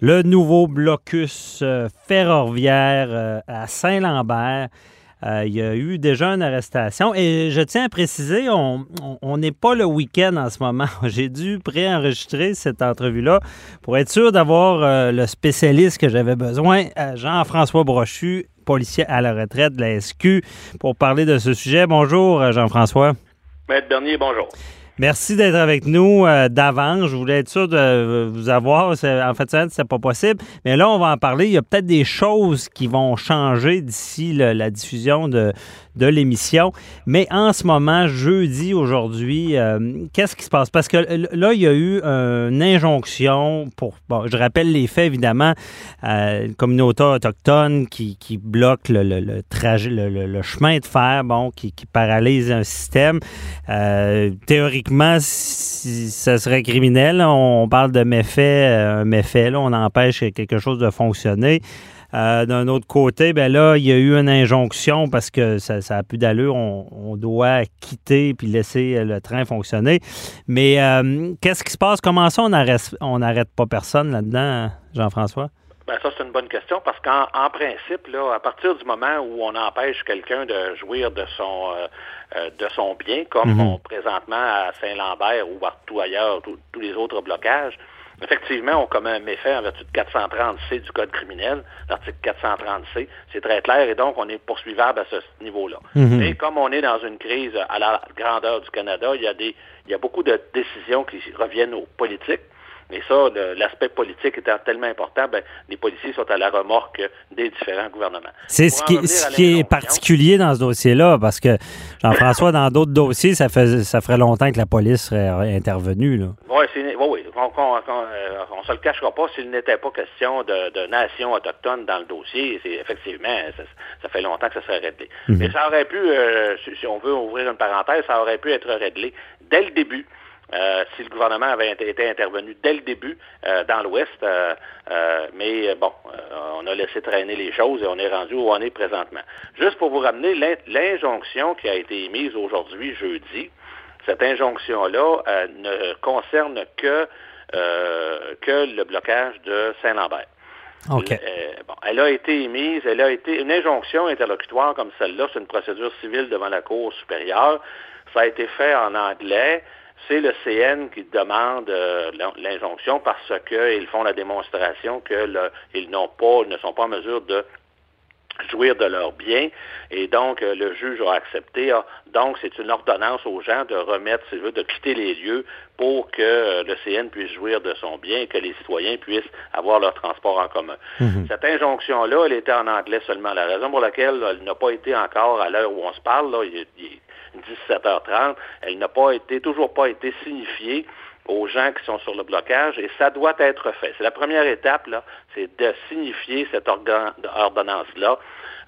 [0.00, 4.68] le nouveau blocus euh, ferroviaire euh, à Saint-Lambert.
[5.22, 7.14] Euh, il y a eu déjà une arrestation.
[7.14, 10.86] Et je tiens à préciser, on n'est pas le week-end en ce moment.
[11.02, 13.40] J'ai dû préenregistrer cette entrevue-là
[13.82, 16.84] pour être sûr d'avoir le spécialiste que j'avais besoin,
[17.16, 20.42] Jean-François Brochu, policier à la retraite de la SQ,
[20.80, 21.86] pour parler de ce sujet.
[21.86, 23.12] Bonjour, Jean-François.
[23.68, 24.48] Maître Bernier, bonjour.
[25.00, 27.06] Merci d'être avec nous euh, d'avance.
[27.06, 28.90] Je voulais être sûr de vous avoir.
[28.90, 30.44] En fait, c'est pas possible.
[30.66, 31.46] Mais là, on va en parler.
[31.46, 35.54] Il y a peut-être des choses qui vont changer d'ici la diffusion de,
[36.00, 36.72] de l'émission.
[37.06, 40.70] Mais en ce moment, jeudi, aujourd'hui, euh, qu'est-ce qui se passe?
[40.70, 45.06] Parce que là, il y a eu une injonction pour, bon, je rappelle les faits,
[45.06, 45.52] évidemment,
[46.02, 52.62] euh, communauté autochtone qui, bloque le, trajet, le, chemin de fer, bon, qui, paralyse un
[52.62, 53.20] système.
[53.68, 57.22] Euh, théoriquement, ça serait criminel.
[57.22, 61.60] On parle de méfait, un méfait, là, on empêche quelque chose de fonctionner.
[62.14, 65.80] Euh, d'un autre côté, ben là, il y a eu une injonction parce que ça
[65.88, 66.56] n'a plus d'allure.
[66.56, 70.00] On, doit quitter puis laisser le train fonctionner.
[70.46, 72.00] Mais euh, qu'est-ce qui se passe?
[72.00, 75.50] Comment ça, on n'arrête pas personne là-dedans, Jean-François?
[75.86, 79.42] Ben ça, c'est une bonne question parce qu'en principe, là, à partir du moment où
[79.42, 81.72] on empêche quelqu'un de jouir de son
[82.36, 83.80] euh, de son bien, comme mhm.
[83.80, 87.76] présentement à Saint-Lambert ou partout ailleurs, tous les autres blocages,
[88.22, 93.08] Effectivement, on commet un méfait en vertu de 430C du Code criminel, l'article 430C.
[93.32, 95.78] C'est très clair et donc on est poursuivable à ce niveau-là.
[95.94, 96.18] Mhm.
[96.18, 99.34] Mais comme on est dans une crise à la grandeur du Canada, il y a
[99.34, 99.54] des,
[99.86, 102.42] il y a beaucoup de décisions qui reviennent aux politiques.
[102.92, 107.50] Et ça, l'aspect politique étant tellement important, ben, les policiers sont à la remorque des
[107.50, 108.30] différents gouvernements.
[108.48, 111.56] C'est ce qui, ce qui est particulier dans ce dossier-là, parce que
[112.02, 116.22] Jean-François, dans d'autres dossiers, ça, fait, ça ferait longtemps que la police serait intervenue.
[116.48, 117.24] Oui, oui, oui.
[117.36, 121.98] On, ne se le cachera pas, s'il n'était pas question de, de nation autochtone dans
[121.98, 123.28] le dossier, effectivement,
[124.02, 125.08] ça, fait longtemps que ça serait réglé.
[125.28, 125.38] Mhm.
[125.38, 128.68] Mais ça aurait pu, euh, si on veut ouvrir une parenthèse, ça aurait pu être
[128.68, 129.14] réglé
[129.50, 130.06] dès le début.
[130.52, 133.16] Euh, si le gouvernement avait été intervenu dès le début
[133.46, 134.10] euh, dans l'Ouest.
[134.22, 134.54] Euh,
[135.34, 135.92] mais bon,
[136.56, 139.20] on a laissé traîner les choses et on est rendu où on est présentement.
[139.58, 140.34] Juste pour vous ramener
[140.66, 143.50] l'injonction qui a été émise aujourd'hui, jeudi,
[144.06, 147.06] cette injonction-là ne concerne que,
[147.52, 150.26] que le blocage de Saint-Lambert.
[151.86, 155.92] elle a été émise, elle a été une injonction interlocutoire comme celle-là, c'est une procédure
[156.00, 157.62] civile devant la Cour supérieure.
[158.12, 159.62] Ça a été fait en anglais
[160.08, 166.44] c'est le CN qui demande euh, l'injonction parce qu'ils font la démonstration qu'ils n'ont pas,
[166.46, 167.44] ne sont pas en mesure de
[168.48, 169.48] jouir de leurs biens
[169.90, 171.72] et donc euh, le juge a accepté.
[171.72, 175.44] Ah, donc c'est une ordonnance aux gens de remettre, si veut, de quitter les lieux
[175.76, 179.30] pour que euh, le CN puisse jouir de son bien et que les citoyens puissent
[179.52, 180.76] avoir leur transport en commun.
[181.00, 181.26] Mhm.
[181.28, 183.34] Cette injonction-là, elle était en anglais seulement.
[183.34, 186.30] La raison pour laquelle elle n'a pas été encore à l'heure où on se parle,
[186.30, 186.66] là, il,
[187.38, 190.86] 17h30, elle n'a pas été, toujours pas été signifiée
[191.28, 193.92] aux gens qui sont sur le blocage et ça doit être fait.
[193.96, 195.04] C'est la première étape, là,
[195.34, 198.18] c'est de signifier cette ordonnance-là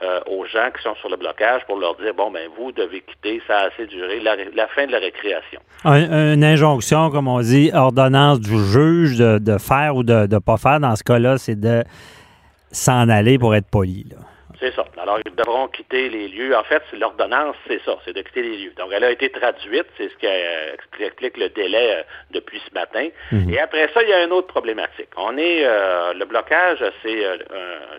[0.03, 3.03] euh, aux gens qui sont sur le blocage pour leur dire, bon, ben vous devez
[3.03, 5.61] quitter, ça a assez duré, la, fin de la récréation.
[5.85, 10.81] une injonction, comme on dit, ordonnance du juge de, faire ou de ne pas faire,
[10.81, 11.85] dans ce cas-là, c'est de
[12.71, 14.07] s'en aller pour être poli.
[14.11, 14.17] Là.
[14.63, 14.85] C'est ça.
[14.97, 16.57] Alors, ils devront quitter les lieux.
[16.57, 18.73] En fait, l'ordonnance, c'est ça, c'est de quitter les lieux.
[18.79, 22.73] Donc, elle a été traduite, c'est ce qui euh, explique le délai euh, depuis ce
[22.73, 23.09] matin.
[23.33, 23.53] Mhm.
[23.53, 25.09] Et après ça, il y a une autre problématique.
[25.17, 27.25] On est, euh, le blocage, c'est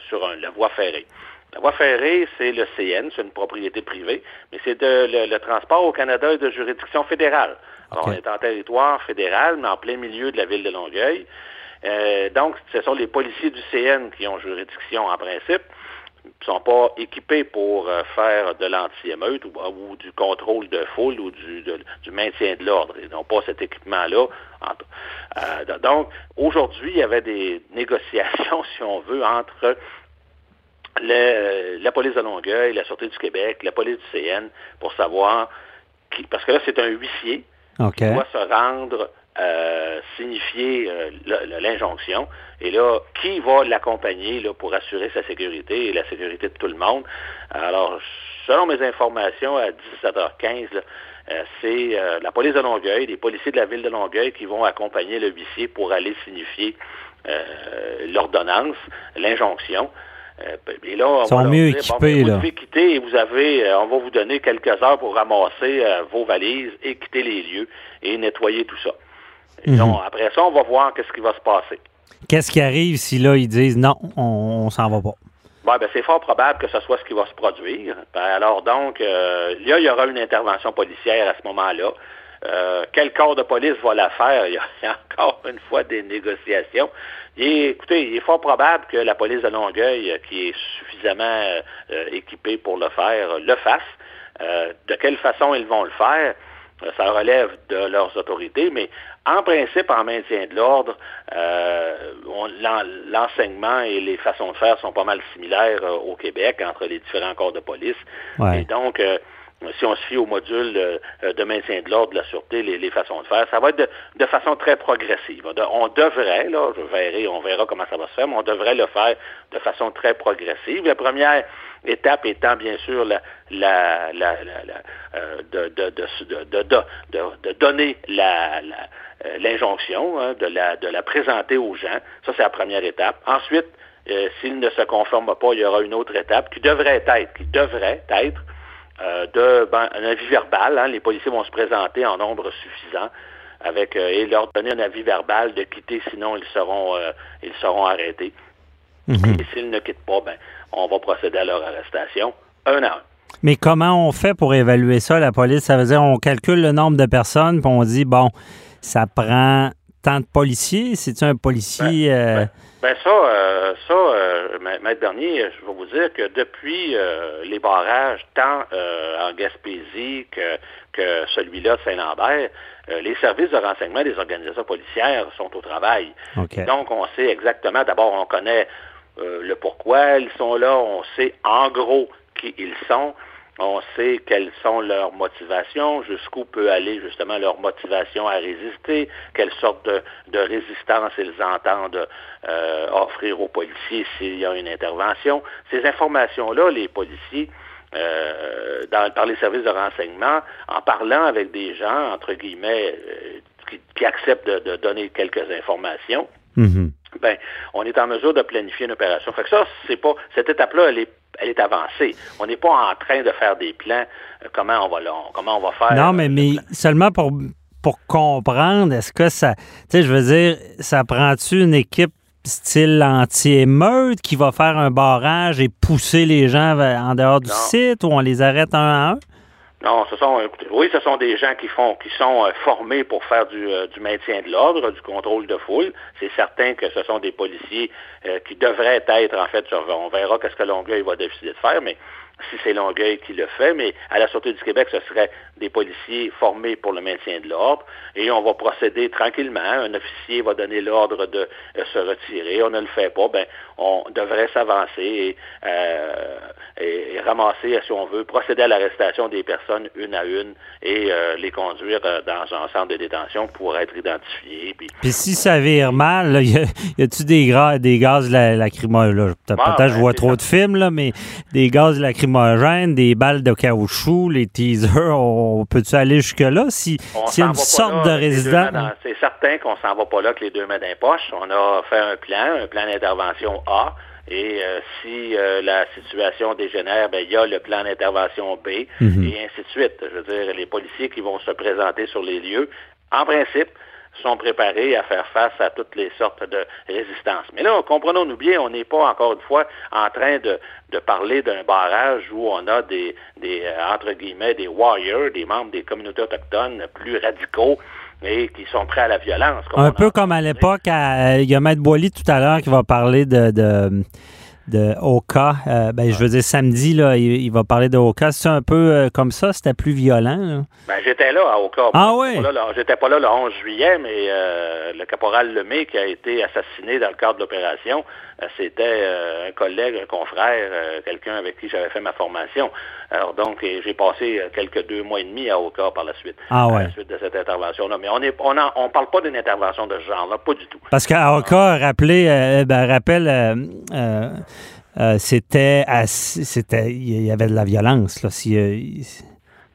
[0.08, 1.06] sur la voie ferrée.
[1.54, 5.92] La voie ferrée, c'est le CN, c'est une propriété privée, mais c'est le, transport au
[5.92, 7.58] Canada de juridiction fédérale.
[7.92, 11.26] Alors, on est en territoire fédéral, mais en plein milieu de la ville de Longueuil.
[12.34, 15.62] donc, ce sont les policiers du CN qui ont juridiction en principe
[16.46, 21.64] sont pas équipés pour euh, faire de l'anti-émeute ou, du contrôle de foule ou du,
[21.64, 22.96] du maintien de l'ordre.
[23.02, 24.28] Ils n'ont pas cet équipement-là.
[25.38, 29.78] Euh, donc, aujourd'hui, il y avait des négociations, si on veut, entre
[31.02, 34.50] la police de Longueuil, la Sûreté du Québec, la police du CN,
[34.80, 35.50] pour savoir,
[36.12, 37.44] qui, parce que là, c'est un huissier
[37.98, 39.10] qui doit se rendre
[39.40, 41.10] euh, signifier euh,
[41.60, 42.28] l'injonction.
[42.64, 46.68] Et là, qui va l'accompagner là, pour assurer sa sécurité et la sécurité de tout
[46.68, 47.04] le monde?
[47.52, 48.00] Alors,
[48.48, 53.66] selon mes informations, à 17h15, euh, c'est la police de Longueuil, les policiers de la
[53.66, 56.76] ville de Longueuil qui vont accompagner le huissier pour aller signifier
[58.08, 58.76] l'ordonnance,
[59.16, 59.90] l'injonction.
[60.84, 64.10] et là, on sont mieux équipés, ben, vous quitter et vous avez, on va vous
[64.10, 67.70] donner quelques heures pour ramasser vos valises et quitter les lieux
[68.02, 68.92] et nettoyer tout ça.
[69.66, 69.96] Mhm.
[70.06, 71.80] après ça, on va voir qu'est-ce qui va se passer.
[72.30, 75.16] Qu'est-ce qui arrive si là, ils disent non, on, s'en va pas?
[75.66, 77.96] Ben, c'est fort probable que ce soit ce qui va se produire.
[78.14, 81.92] Ben, alors donc, là, il y aura une intervention policière à ce moment-là.
[82.46, 84.48] Euh, quel corps de police va la faire?
[84.48, 86.90] Il y, a, encore une fois des négociations.
[87.38, 91.24] écoutez, il est fort probable que la police de Longueuil, euh, qui est suffisamment
[91.92, 93.82] euh, équipée pour le faire, le fasse.
[94.88, 96.36] de quelle façon ils vont le faire?
[96.98, 98.90] Ça relève de leurs autorités, mais
[99.26, 100.98] en principe, en maintien de l'ordre,
[103.10, 107.34] l'enseignement et les façons de faire sont pas mal similaires au Québec entre les différents
[107.36, 107.96] corps de police.
[108.54, 109.02] Et donc,
[109.78, 112.92] si on se fie au module euh, de maintien de l'ordre, de la sûreté, les,
[112.92, 115.46] façons de faire, ça va être de, façon très progressive.
[115.46, 118.76] on devrait, là, je verrai, on verra comment ça va se faire, mais on devrait
[118.76, 119.16] le faire
[119.52, 120.86] de façon très progressive.
[120.86, 121.44] La première
[121.86, 123.22] étape étant bien sûr la,
[125.52, 127.98] de, donner
[129.40, 132.00] l'injonction, de, la, de la présenter aux gens.
[132.26, 133.18] Ça, c'est la première étape.
[133.26, 133.68] Ensuite,
[134.10, 137.34] euh, s'il ne se conforme pas, il y aura une autre étape qui devrait être,
[137.36, 138.42] qui devrait être
[139.02, 140.78] euh, de ben, un avis verbal.
[140.78, 140.88] Hein.
[140.88, 143.10] les policiers vont se présenter en nombre suffisant
[143.62, 147.12] avec euh, et leur donner un avis verbal de quitter, sinon ils seront euh,
[147.42, 148.34] ils seront arrêtés.
[149.08, 149.38] Mhm.
[149.40, 150.36] Et s'ils ne quittent pas, ben,
[150.72, 152.34] on va procéder à leur arrestation
[152.66, 153.02] un à un.
[153.42, 155.64] Mais comment on fait pour évaluer ça, la police?
[155.64, 158.30] Ça veut dire on calcule le nombre de personnes, puis on dit, bon,
[158.80, 159.72] ça prend
[160.04, 160.96] tant de policiers?
[160.96, 162.10] C'est-tu un policier...
[162.10, 162.50] Ben, ben,
[162.84, 167.58] ben ça, euh, ça, euh, Maître Bernier, je vais vous dire que depuis euh, les
[167.58, 168.64] barrages, tant
[169.22, 170.58] en Gaspésie que,
[170.92, 172.50] que celui-là de Saint-Lambert,
[172.90, 176.12] les services de renseignement des organisations policières sont au travail.
[176.68, 178.68] Donc, on sait exactement, d'abord, on connaît
[179.18, 183.14] le pourquoi ils sont là, on sait en gros qui ils sont.
[183.60, 189.52] On sait quelles sont leurs motivations, jusqu'où peut aller justement leur motivation à résister, quelle
[189.62, 192.08] sorte de, résistance ils entendent
[192.50, 195.44] euh, offrir aux policiers s'il y a une intervention.
[195.70, 197.50] Ces informations-là, les policiers,
[197.96, 204.06] euh, par les services de renseignement, en parlant avec des gens, entre guillemets, euh, qui,
[204.06, 206.28] acceptent de, donner quelques informations,
[206.58, 206.90] mm-hmm.
[207.22, 207.38] ben,
[207.76, 209.32] on est en mesure de planifier une opération.
[209.34, 211.10] Fait que ça, c'est pas cette étape-là, elle est
[211.40, 212.16] elle est avancée.
[212.40, 214.06] On n'est pas en train de faire des plans,
[214.44, 215.00] euh, comment on va
[215.34, 215.96] comment on va faire.
[215.96, 217.32] Non, mais, mais seulement pour,
[217.82, 222.14] pour comprendre, est-ce que ça, tu sais, je veux dire, ça prend-tu une équipe
[222.46, 228.04] style anti-émeute qui va faire un barrage et pousser les gens en dehors du site
[228.04, 229.20] ou on les arrête un à un?
[229.84, 230.42] Non, ce sont,
[230.72, 233.86] oui, ce sont des gens qui font, qui sont euh, formés pour faire du, euh,
[233.88, 235.92] du maintien de l'ordre, du contrôle de foule.
[236.22, 237.92] C'est certain que ce sont des policiers
[238.26, 241.82] euh, qui devraient être, en fait, on verra qu'est-ce que Longueuil va décider de faire,
[241.82, 241.98] mais
[242.50, 245.70] si c'est Longueuil qui le fait, mais à la Sûreté du Québec, ce serait des
[245.70, 247.86] policiers formés pour le maintien de l'ordre,
[248.16, 249.60] et on va procéder tranquillement.
[249.60, 251.48] Un officier va donner l'ordre de
[251.78, 252.64] euh, se retirer.
[252.64, 253.46] On ne le fait pas, ben
[253.78, 260.14] on devrait s'avancer et, euh, ramasser, si on veut, procéder à l'arrestation des personnes une
[260.14, 264.76] à une et euh, les conduire dans un centre de détention pour être identifiés.
[264.78, 266.58] Puis, si ça vire mal, y
[267.02, 269.36] a-tu des, des gaz lacrymogènes?
[269.46, 271.14] Peut-être ah, je ben, vois trop de films, là, mais
[271.54, 272.23] des gaz lacrymogènes
[272.88, 276.66] des balles de caoutchouc, les teasers, on peut-tu aller jusque-là?
[276.70, 276.98] Si,
[277.38, 278.70] y a une sorte de résident?
[279.04, 281.32] C'est certain qu'on s'en va pas là avec les deux mains dans poche.
[281.34, 283.96] On a fait un plan, un plan d'intervention A.
[284.30, 288.88] Et euh, si euh, la situation dégénère, ben, il y a le plan d'intervention B,
[289.02, 289.24] mhm.
[289.24, 290.00] et ainsi de suite.
[290.02, 292.70] Je veux dire, les policiers qui vont se présenter sur les lieux,
[293.12, 293.70] en principe,
[294.22, 297.46] sont préparés à faire face à toutes les sortes de résistances.
[297.54, 300.60] Mais là, comprenons-nous bien, on n'est pas encore une fois en train de,
[301.06, 305.72] parler d'un barrage où on a des, des, euh, entre guillemets, des warriors, des membres
[305.72, 307.80] des communautés autochtones plus radicaux
[308.22, 309.66] et qui sont prêts à la violence.
[309.76, 312.84] Un peu comme à l'époque, il y a Maître Boily tout à l'heure qui va
[312.84, 314.04] parler de de
[315.02, 315.56] Oka.
[315.68, 318.32] Euh, ben, je veux dire, samedi, là, il, va parler de Oka.
[318.32, 319.54] C'est un peu euh, comme ça?
[319.54, 320.66] C'était plus violent?
[320.88, 321.90] Ben, j'étais là à Oka.
[321.94, 322.40] Ah oui?
[322.76, 327.00] J'étais pas là le 11 juillet, mais euh, le caporal Lemay qui a été assassiné
[327.00, 328.04] dans le cadre de l'opération,
[328.58, 329.06] c'était
[329.48, 330.70] un collègue, un confrère,
[331.06, 332.72] quelqu'un avec qui j'avais fait ma formation.
[333.10, 336.36] Alors donc, j'ai passé quelques deux mois et demi à Oka par la suite.
[336.50, 336.76] Ah ouais.
[336.76, 337.98] À la suite de cette intervention-là.
[338.02, 340.80] Mais on est, on, on parle pas d'une intervention de ce genre-là, pas du tout.
[340.92, 343.28] Parce qu'à Oka, rappelez, ben, rappelle
[345.00, 348.78] euh, c'était c'était il y avait de la violence là si euh,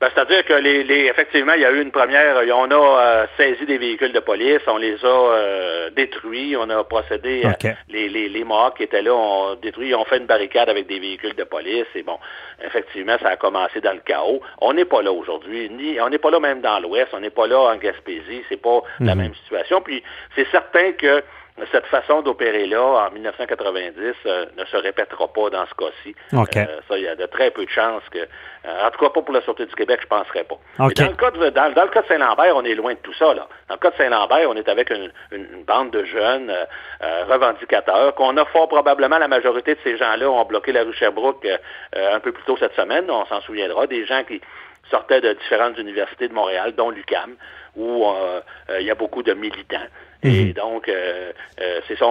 [0.01, 3.67] ben, c'est-à-dire que les, effectivement, il y a eu une première, on a euh, saisi
[3.67, 7.43] des véhicules de police, on les a détruits, on a procédé
[7.89, 11.01] les, les, les morts qui étaient là, on détruit, on fait une barricade avec des
[11.01, 12.17] véhicules de police et bon,
[12.65, 14.41] effectivement, ça a commencé dans le chaos.
[14.61, 17.31] On n'est pas là aujourd'hui, ni on n'est pas là même dans l'Ouest, on n'est
[17.31, 19.23] pas là en Gaspésie, c'est pas la mhm.
[19.23, 19.81] même situation.
[19.81, 20.05] Puis
[20.37, 21.25] c'est certain que
[21.73, 26.15] cette façon d'opérer-là en 1990 euh, ne se répétera pas dans ce cas-ci.
[26.33, 28.19] Euh, ça, il y a de très peu de chances que.
[28.19, 30.59] Euh, en tout cas, pas pour la Sûreté du Québec, je ne penserais pas.
[30.79, 33.35] dans, le cas de, dans, le cas de Saint-Lambert, on est loin de tout ça.
[33.35, 33.49] Là.
[33.69, 35.11] Dans le cas de Saint-Lambert, on est avec une,
[35.67, 36.53] bande de jeunes
[37.29, 41.47] revendicateurs qu'on a fort probablement, la majorité de ces gens-là ont bloqué la rue Sherbrooke
[41.95, 43.05] un peu plus tôt cette semaine.
[43.11, 43.87] On s'en souviendra.
[43.87, 44.41] Des gens qui
[44.91, 47.35] sortaient de différentes universités de Montréal, dont l'UCAM,
[47.77, 48.07] où
[48.79, 49.87] il y a beaucoup de militants.
[50.23, 50.53] Et mhm.
[50.53, 52.07] donc, euh, euh, c'est ça,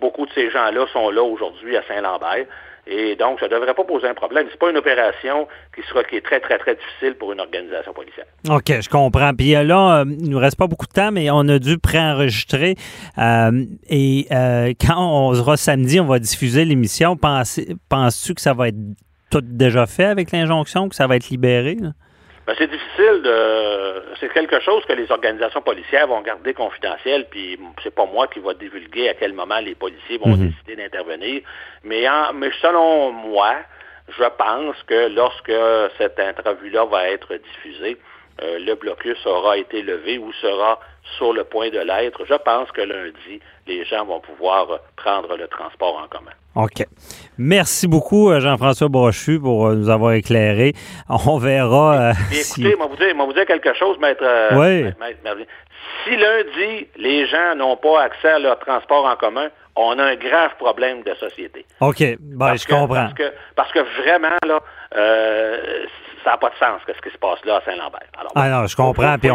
[0.00, 2.46] beaucoup de ces gens-là sont là aujourd'hui à Saint-Lambert.
[2.88, 4.46] Et donc, ça ne devrait pas poser un problème.
[4.48, 7.92] C'est pas une opération qui sera qui est très, très, très difficile pour une organisation
[7.92, 8.26] policière.
[8.48, 9.32] OK, je comprends.
[9.34, 12.76] Puis euh, là, il nous reste pas beaucoup de temps, mais on a dû préenregistrer.
[13.18, 14.26] et
[14.80, 17.16] quand on sera samedi, on va diffuser l'émission.
[17.16, 18.76] Penses-tu que ça va être
[19.30, 21.78] tout déjà fait avec l'injonction, que ça va être libéré?
[22.46, 24.02] Ben, c'est difficile de.
[24.20, 28.38] C'est quelque chose que les organisations policières vont garder confidentiel, puis c'est pas moi qui
[28.38, 30.50] va divulguer à quel moment les policiers vont mhm.
[30.50, 31.42] décider d'intervenir.
[31.82, 32.32] Mais, en...
[32.34, 33.56] mais selon moi,
[34.08, 35.52] je pense que lorsque
[35.98, 37.98] cette entrevue-là va être diffusée,
[38.42, 40.78] euh, le blocus aura été levé ou sera
[41.16, 42.24] sur le point de l'être.
[42.26, 46.32] Je pense que lundi, les gens vont pouvoir prendre le transport en commun.
[46.56, 46.86] OK.
[47.36, 50.72] Merci beaucoup, euh, Jean-François Brochu, pour euh, nous avoir éclairé.
[51.26, 52.12] On verra.
[52.32, 54.24] écoutez, je vais vous, dire quelque chose, maître,
[54.56, 54.86] oui.
[56.04, 60.16] Si lundi, les gens n'ont pas accès à leur transport en commun, on a un
[60.16, 61.66] grave problème de société.
[61.80, 62.02] OK.
[62.20, 62.94] Ben, je comprends.
[62.94, 64.60] Parce que, parce que vraiment, là,
[66.26, 68.00] ça n'a pas de sens ce qui se passe là à Saint-Lambert.
[68.34, 69.16] ah non, je comprends.
[69.16, 69.30] Puis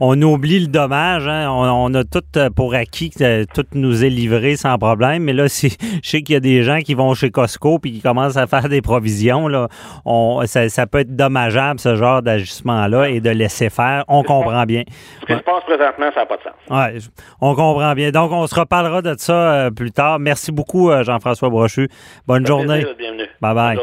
[0.00, 1.26] on, oublie le dommage.
[1.26, 1.48] Hein.
[1.50, 5.22] On, a tout euh, pour acquis que tout nous est livré sans problème.
[5.22, 7.92] Mais là, si, je sais qu'il y a des gens qui vont chez Costco puis
[7.92, 9.48] qui commencent à faire des provisions.
[9.48, 9.68] Là,
[10.04, 14.04] on, ça, peut être dommageable, ce genre d'ajustement-là, et de laisser faire.
[14.06, 14.82] On comprend bien.
[15.22, 16.52] Ce qui se passe présentement, ça n'a pas de sens.
[16.68, 16.98] Ouais,
[17.40, 18.10] on comprend bien.
[18.10, 20.18] Donc, on se reparlera de ça euh, plus tard.
[20.18, 21.88] Merci beaucoup, euh, Jean-François Brochu.
[22.26, 22.84] Bonne journée.
[22.98, 23.28] bienvenue.
[23.40, 23.78] Bye bye.